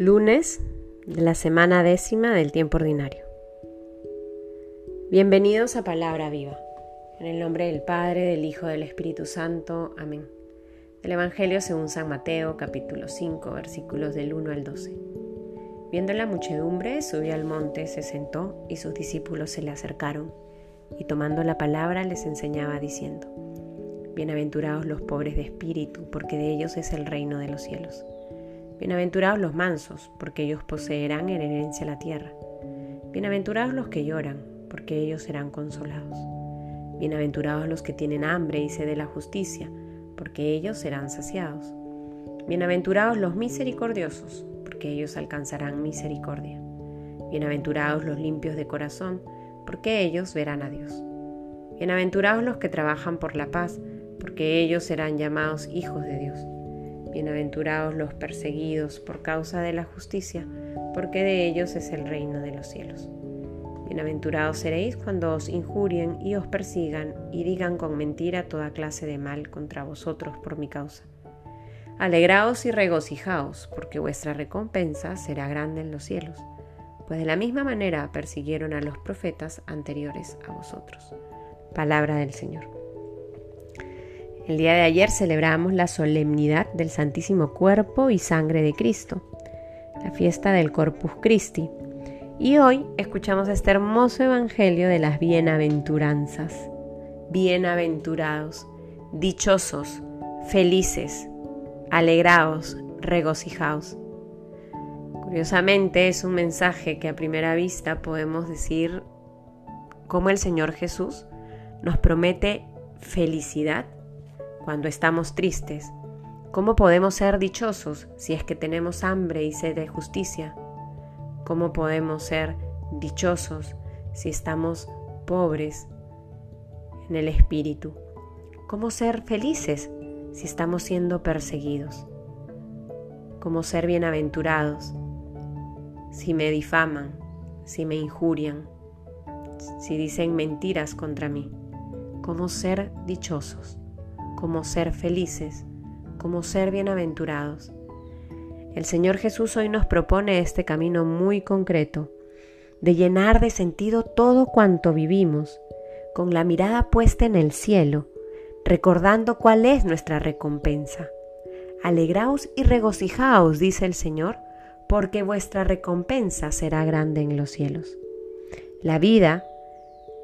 Lunes 0.00 0.62
de 1.04 1.20
la 1.20 1.34
semana 1.34 1.82
décima 1.82 2.34
del 2.34 2.52
tiempo 2.52 2.78
ordinario. 2.78 3.22
Bienvenidos 5.10 5.76
a 5.76 5.84
Palabra 5.84 6.30
Viva. 6.30 6.58
En 7.18 7.26
el 7.26 7.38
nombre 7.38 7.66
del 7.66 7.82
Padre, 7.82 8.22
del 8.22 8.46
Hijo, 8.46 8.66
del 8.66 8.82
Espíritu 8.82 9.26
Santo. 9.26 9.94
Amén. 9.98 10.26
El 11.02 11.12
Evangelio 11.12 11.60
según 11.60 11.90
San 11.90 12.08
Mateo, 12.08 12.56
capítulo 12.56 13.08
5, 13.08 13.50
versículos 13.50 14.14
del 14.14 14.32
1 14.32 14.52
al 14.52 14.64
12. 14.64 14.96
Viendo 15.92 16.14
la 16.14 16.24
muchedumbre, 16.24 17.02
subió 17.02 17.34
al 17.34 17.44
monte, 17.44 17.86
se 17.86 18.02
sentó 18.02 18.64
y 18.70 18.76
sus 18.76 18.94
discípulos 18.94 19.50
se 19.50 19.60
le 19.60 19.70
acercaron, 19.70 20.32
y 20.98 21.04
tomando 21.04 21.44
la 21.44 21.58
palabra 21.58 22.04
les 22.04 22.24
enseñaba 22.24 22.80
diciendo, 22.80 23.26
Bienaventurados 24.14 24.86
los 24.86 25.02
pobres 25.02 25.36
de 25.36 25.42
espíritu, 25.42 26.10
porque 26.10 26.38
de 26.38 26.52
ellos 26.52 26.78
es 26.78 26.94
el 26.94 27.04
reino 27.04 27.36
de 27.36 27.48
los 27.48 27.60
cielos. 27.60 28.06
Bienaventurados 28.80 29.38
los 29.38 29.54
mansos, 29.54 30.10
porque 30.18 30.44
ellos 30.44 30.64
poseerán 30.64 31.28
en 31.28 31.42
herencia 31.42 31.84
la 31.84 31.98
tierra. 31.98 32.32
Bienaventurados 33.12 33.74
los 33.74 33.88
que 33.88 34.06
lloran, 34.06 34.38
porque 34.70 34.96
ellos 34.96 35.22
serán 35.22 35.50
consolados. 35.50 36.16
Bienaventurados 36.98 37.68
los 37.68 37.82
que 37.82 37.92
tienen 37.92 38.24
hambre 38.24 38.60
y 38.60 38.70
sed 38.70 38.86
de 38.86 38.96
la 38.96 39.04
justicia, 39.04 39.70
porque 40.16 40.54
ellos 40.54 40.78
serán 40.78 41.10
saciados. 41.10 41.74
Bienaventurados 42.48 43.18
los 43.18 43.36
misericordiosos, 43.36 44.46
porque 44.64 44.88
ellos 44.88 45.18
alcanzarán 45.18 45.82
misericordia. 45.82 46.58
Bienaventurados 47.30 48.06
los 48.06 48.18
limpios 48.18 48.56
de 48.56 48.66
corazón, 48.66 49.20
porque 49.66 50.00
ellos 50.00 50.32
verán 50.32 50.62
a 50.62 50.70
Dios. 50.70 51.04
Bienaventurados 51.76 52.42
los 52.42 52.56
que 52.56 52.70
trabajan 52.70 53.18
por 53.18 53.36
la 53.36 53.50
paz, 53.50 53.78
porque 54.18 54.60
ellos 54.60 54.84
serán 54.84 55.18
llamados 55.18 55.68
hijos 55.70 56.02
de 56.02 56.18
Dios. 56.18 56.38
Bienaventurados 57.12 57.94
los 57.94 58.14
perseguidos 58.14 59.00
por 59.00 59.22
causa 59.22 59.60
de 59.60 59.72
la 59.72 59.84
justicia, 59.84 60.46
porque 60.94 61.24
de 61.24 61.46
ellos 61.46 61.74
es 61.74 61.90
el 61.90 62.06
reino 62.06 62.40
de 62.40 62.52
los 62.52 62.68
cielos. 62.68 63.08
Bienaventurados 63.86 64.58
seréis 64.58 64.96
cuando 64.96 65.34
os 65.34 65.48
injurien 65.48 66.20
y 66.20 66.36
os 66.36 66.46
persigan 66.46 67.14
y 67.32 67.42
digan 67.42 67.76
con 67.76 67.96
mentira 67.96 68.48
toda 68.48 68.70
clase 68.70 69.06
de 69.06 69.18
mal 69.18 69.50
contra 69.50 69.82
vosotros 69.82 70.36
por 70.38 70.56
mi 70.56 70.68
causa. 70.68 71.02
Alegraos 71.98 72.64
y 72.64 72.70
regocijaos, 72.70 73.68
porque 73.74 73.98
vuestra 73.98 74.32
recompensa 74.32 75.16
será 75.16 75.48
grande 75.48 75.80
en 75.80 75.90
los 75.90 76.04
cielos, 76.04 76.38
pues 77.08 77.18
de 77.18 77.26
la 77.26 77.34
misma 77.34 77.64
manera 77.64 78.12
persiguieron 78.12 78.72
a 78.72 78.80
los 78.80 78.96
profetas 78.98 79.62
anteriores 79.66 80.38
a 80.48 80.52
vosotros. 80.52 81.12
Palabra 81.74 82.14
del 82.14 82.32
Señor. 82.32 82.79
El 84.46 84.56
día 84.56 84.72
de 84.72 84.80
ayer 84.80 85.10
celebramos 85.10 85.72
la 85.74 85.86
solemnidad 85.86 86.72
del 86.72 86.88
Santísimo 86.88 87.52
Cuerpo 87.52 88.10
y 88.10 88.18
Sangre 88.18 88.62
de 88.62 88.72
Cristo, 88.72 89.22
la 90.02 90.12
fiesta 90.12 90.50
del 90.50 90.72
Corpus 90.72 91.12
Christi. 91.20 91.68
Y 92.38 92.56
hoy 92.56 92.86
escuchamos 92.96 93.48
este 93.48 93.70
hermoso 93.70 94.24
Evangelio 94.24 94.88
de 94.88 94.98
las 94.98 95.18
bienaventuranzas. 95.20 96.70
Bienaventurados, 97.30 98.66
dichosos, 99.12 100.02
felices, 100.48 101.28
alegrados, 101.90 102.78
regocijados. 102.98 103.98
Curiosamente 105.22 106.08
es 106.08 106.24
un 106.24 106.32
mensaje 106.32 106.98
que 106.98 107.08
a 107.08 107.14
primera 107.14 107.54
vista 107.54 108.00
podemos 108.00 108.48
decir 108.48 109.02
cómo 110.06 110.30
el 110.30 110.38
Señor 110.38 110.72
Jesús 110.72 111.26
nos 111.82 111.98
promete 111.98 112.64
felicidad 113.00 113.84
cuando 114.64 114.88
estamos 114.88 115.34
tristes? 115.34 115.92
¿Cómo 116.52 116.76
podemos 116.76 117.14
ser 117.14 117.38
dichosos 117.38 118.08
si 118.16 118.32
es 118.32 118.44
que 118.44 118.56
tenemos 118.56 119.04
hambre 119.04 119.44
y 119.44 119.52
sed 119.52 119.76
de 119.76 119.88
justicia? 119.88 120.54
¿Cómo 121.44 121.72
podemos 121.72 122.24
ser 122.24 122.56
dichosos 122.92 123.76
si 124.12 124.28
estamos 124.28 124.88
pobres 125.26 125.86
en 127.08 127.16
el 127.16 127.28
espíritu? 127.28 127.94
¿Cómo 128.68 128.90
ser 128.90 129.22
felices 129.22 129.90
si 130.32 130.44
estamos 130.44 130.82
siendo 130.82 131.22
perseguidos? 131.22 132.06
¿Cómo 133.40 133.62
ser 133.62 133.86
bienaventurados 133.86 134.92
si 136.10 136.34
me 136.34 136.50
difaman, 136.50 137.18
si 137.64 137.86
me 137.86 137.94
injurian, 137.94 138.68
si 139.78 139.96
dicen 139.96 140.34
mentiras 140.34 140.94
contra 140.94 141.28
mí? 141.28 141.50
¿Cómo 142.22 142.48
ser 142.48 142.92
dichosos? 143.06 143.79
Cómo 144.40 144.64
ser 144.64 144.92
felices, 144.92 145.64
cómo 146.18 146.42
ser 146.42 146.70
bienaventurados. 146.70 147.72
El 148.74 148.84
Señor 148.84 149.18
Jesús 149.18 149.56
hoy 149.56 149.68
nos 149.68 149.84
propone 149.86 150.38
este 150.38 150.64
camino 150.64 151.04
muy 151.04 151.42
concreto, 151.42 152.10
de 152.80 152.94
llenar 152.94 153.40
de 153.40 153.50
sentido 153.50 154.04
todo 154.04 154.46
cuanto 154.46 154.94
vivimos, 154.94 155.60
con 156.14 156.32
la 156.32 156.44
mirada 156.44 156.88
puesta 156.88 157.26
en 157.26 157.36
el 157.36 157.52
cielo, 157.52 158.06
recordando 158.64 159.36
cuál 159.36 159.66
es 159.66 159.84
nuestra 159.84 160.18
recompensa. 160.18 161.08
Alegraos 161.82 162.48
y 162.56 162.62
regocijaos, 162.62 163.58
dice 163.58 163.84
el 163.84 163.94
Señor, 163.94 164.36
porque 164.88 165.22
vuestra 165.22 165.64
recompensa 165.64 166.50
será 166.52 166.84
grande 166.84 167.20
en 167.20 167.36
los 167.36 167.50
cielos. 167.50 167.96
La 168.82 168.98
vida 168.98 169.44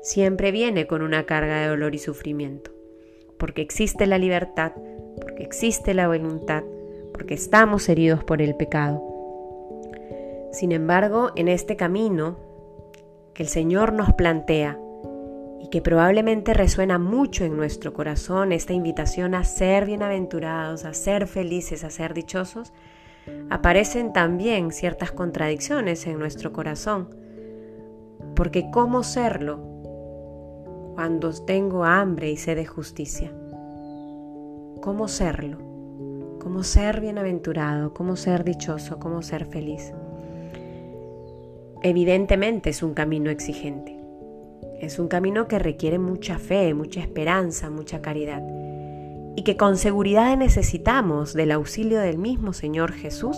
siempre 0.03 0.53
viene 0.53 0.87
con 0.87 1.03
una 1.03 1.25
carga 1.27 1.61
de 1.61 1.69
dolor 1.69 1.95
y 1.95 1.99
sufrimiento 1.99 2.76
porque 3.39 3.63
existe 3.63 4.07
la 4.07 4.19
libertad, 4.19 4.73
porque 5.21 5.43
existe 5.43 5.95
la 5.95 6.09
voluntad, 6.09 6.63
porque 7.13 7.35
estamos 7.35 7.89
heridos 7.89 8.25
por 8.25 8.43
el 8.43 8.55
pecado. 8.55 9.03
Sin 10.53 10.73
embargo, 10.73 11.33
en 11.37 11.49
este 11.49 11.77
camino 11.77 12.37
que 13.35 13.43
el 13.43 13.49
Señor 13.49 13.93
nos 13.93 14.15
plantea 14.15 14.79
y 15.61 15.69
que 15.69 15.83
probablemente 15.83 16.55
resuena 16.55 16.99
mucho 16.99 17.45
en 17.45 17.57
nuestro 17.57 17.93
corazón, 17.93 18.53
esta 18.53 18.73
invitación 18.73 19.35
a 19.35 19.45
ser 19.45 19.85
bienaventurados, 19.85 20.85
a 20.85 20.95
ser 20.95 21.27
felices, 21.27 21.85
a 21.85 21.91
ser 21.91 22.15
dichosos, 22.15 22.73
aparecen 23.51 24.13
también 24.13 24.71
ciertas 24.73 25.13
contradicciones 25.13 26.07
en 26.07 26.19
nuestro 26.19 26.53
corazón. 26.53 27.15
Porque 28.35 28.71
¿cómo 28.71 29.03
serlo 29.03 29.76
cuando 30.97 31.31
tengo 31.31 31.85
hambre 31.85 32.31
y 32.31 32.39
sed 32.39 32.57
de 32.57 32.65
justicia. 32.65 33.31
¿Cómo 34.81 35.09
serlo? 35.09 35.59
¿Cómo 36.41 36.63
ser 36.63 37.03
bienaventurado? 37.03 37.93
¿Cómo 37.93 38.17
ser 38.17 38.45
dichoso? 38.45 38.99
¿Cómo 38.99 39.21
ser 39.21 39.45
feliz? 39.45 39.93
Evidentemente 41.83 42.71
es 42.71 42.83
un 42.83 42.95
camino 42.95 43.29
exigente. 43.29 44.01
Es 44.81 44.99
un 44.99 45.09
camino 45.09 45.49
que 45.49 45.59
requiere 45.59 45.99
mucha 45.99 46.39
fe, 46.39 46.73
mucha 46.73 47.01
esperanza, 47.01 47.69
mucha 47.69 48.01
caridad. 48.01 48.43
Y 49.37 49.43
que 49.45 49.59
con 49.59 49.77
seguridad 49.77 50.35
necesitamos 50.39 51.35
del 51.35 51.53
auxilio 51.53 52.01
del 52.01 52.17
mismo 52.17 52.55
Señor 52.55 52.93
Jesús 52.93 53.37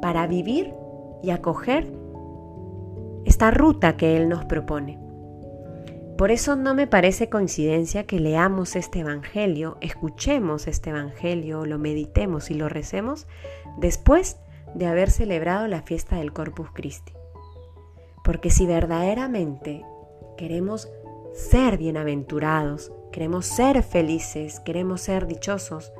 para 0.00 0.26
vivir 0.26 0.72
y 1.22 1.28
acoger 1.28 1.92
esta 3.26 3.50
ruta 3.50 3.98
que 3.98 4.16
Él 4.16 4.30
nos 4.30 4.46
propone. 4.46 5.05
Por 6.16 6.30
eso 6.30 6.56
no 6.56 6.74
me 6.74 6.86
parece 6.86 7.28
coincidencia 7.28 8.06
que 8.06 8.20
leamos 8.20 8.74
este 8.74 9.00
Evangelio, 9.00 9.76
escuchemos 9.82 10.66
este 10.66 10.88
Evangelio, 10.88 11.66
lo 11.66 11.78
meditemos 11.78 12.50
y 12.50 12.54
lo 12.54 12.70
recemos 12.70 13.26
después 13.76 14.38
de 14.74 14.86
haber 14.86 15.10
celebrado 15.10 15.68
la 15.68 15.82
fiesta 15.82 16.16
del 16.16 16.32
Corpus 16.32 16.70
Christi. 16.72 17.12
Porque 18.24 18.48
si 18.48 18.66
verdaderamente 18.66 19.84
queremos 20.38 20.88
ser 21.34 21.76
bienaventurados, 21.76 22.92
queremos 23.12 23.44
ser 23.44 23.82
felices, 23.82 24.58
queremos 24.60 25.02
ser 25.02 25.26
dichosos, 25.26 25.92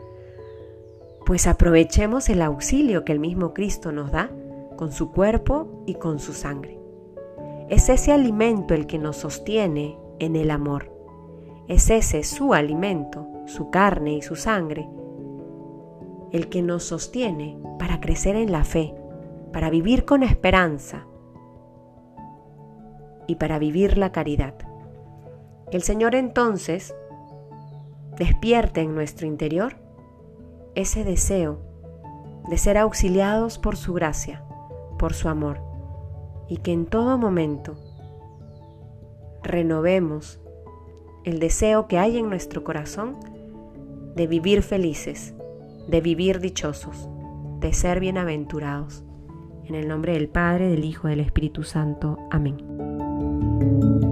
pues 1.27 1.47
aprovechemos 1.47 2.31
el 2.31 2.41
auxilio 2.41 3.05
que 3.05 3.13
el 3.13 3.21
mismo 3.21 3.53
Cristo 3.53 3.93
nos 3.93 4.13
da 4.13 4.31
con 4.77 4.93
su 4.93 5.13
cuerpo 5.13 5.83
y 5.87 5.97
con 5.97 6.21
su 6.21 6.33
sangre. 6.33 6.79
Es 7.69 7.91
ese 7.91 8.13
alimento 8.13 8.73
el 8.73 8.87
que 8.87 8.99
nos 8.99 9.17
sostiene 9.17 9.99
en 10.19 10.37
el 10.37 10.51
amor. 10.51 10.93
Es 11.69 11.91
ese 11.91 12.23
su 12.23 12.55
alimento, 12.55 13.27
su 13.47 13.71
carne 13.71 14.15
y 14.15 14.23
su 14.23 14.37
sangre, 14.37 14.89
el 16.33 16.49
que 16.49 16.63
nos 16.63 16.85
sostiene 16.85 17.59
para 17.79 18.01
crecer 18.01 18.37
en 18.37 18.53
la 18.53 18.65
fe, 18.65 18.95
para 19.53 19.71
vivir 19.71 20.05
con 20.05 20.23
esperanza 20.23 21.07
y 23.27 23.37
para 23.37 23.59
vivir 23.59 23.99
la 23.99 24.13
caridad. 24.13 24.55
Que 25.71 25.77
el 25.77 25.83
Señor 25.83 26.15
entonces 26.15 26.95
despierte 28.17 28.81
en 28.81 28.95
nuestro 28.95 29.27
interior 29.27 29.77
ese 30.75 31.05
deseo 31.05 31.61
de 32.49 32.59
ser 32.59 32.79
auxiliados 32.79 33.59
por 33.59 33.77
su 33.77 33.93
gracia, 33.93 34.45
por 34.99 35.15
su 35.15 35.29
amor, 35.29 35.61
y 36.49 36.59
que 36.59 36.73
en 36.73 36.87
todo 36.87 37.19
momento 37.19 37.77
renovemos 39.47 40.41
el 41.25 41.39
deseo 41.39 41.89
que 41.89 41.99
hay 41.99 42.19
en 42.19 42.29
nuestro 42.29 42.65
corazón 42.65 43.17
de 44.15 44.27
vivir 44.27 44.63
felices, 44.63 45.35
de 45.89 46.01
vivir 46.01 46.41
dichosos, 46.41 47.09
de 47.61 47.73
ser 47.73 48.01
bienaventurados. 48.01 49.05
En 49.65 49.75
el 49.75 49.89
nombre 49.89 50.13
del 50.13 50.29
Padre, 50.29 50.69
del 50.69 50.85
Hijo, 50.85 51.09
del 51.09 51.21
Espíritu 51.21 51.65
Santo. 51.65 52.19
Amén. 52.31 54.06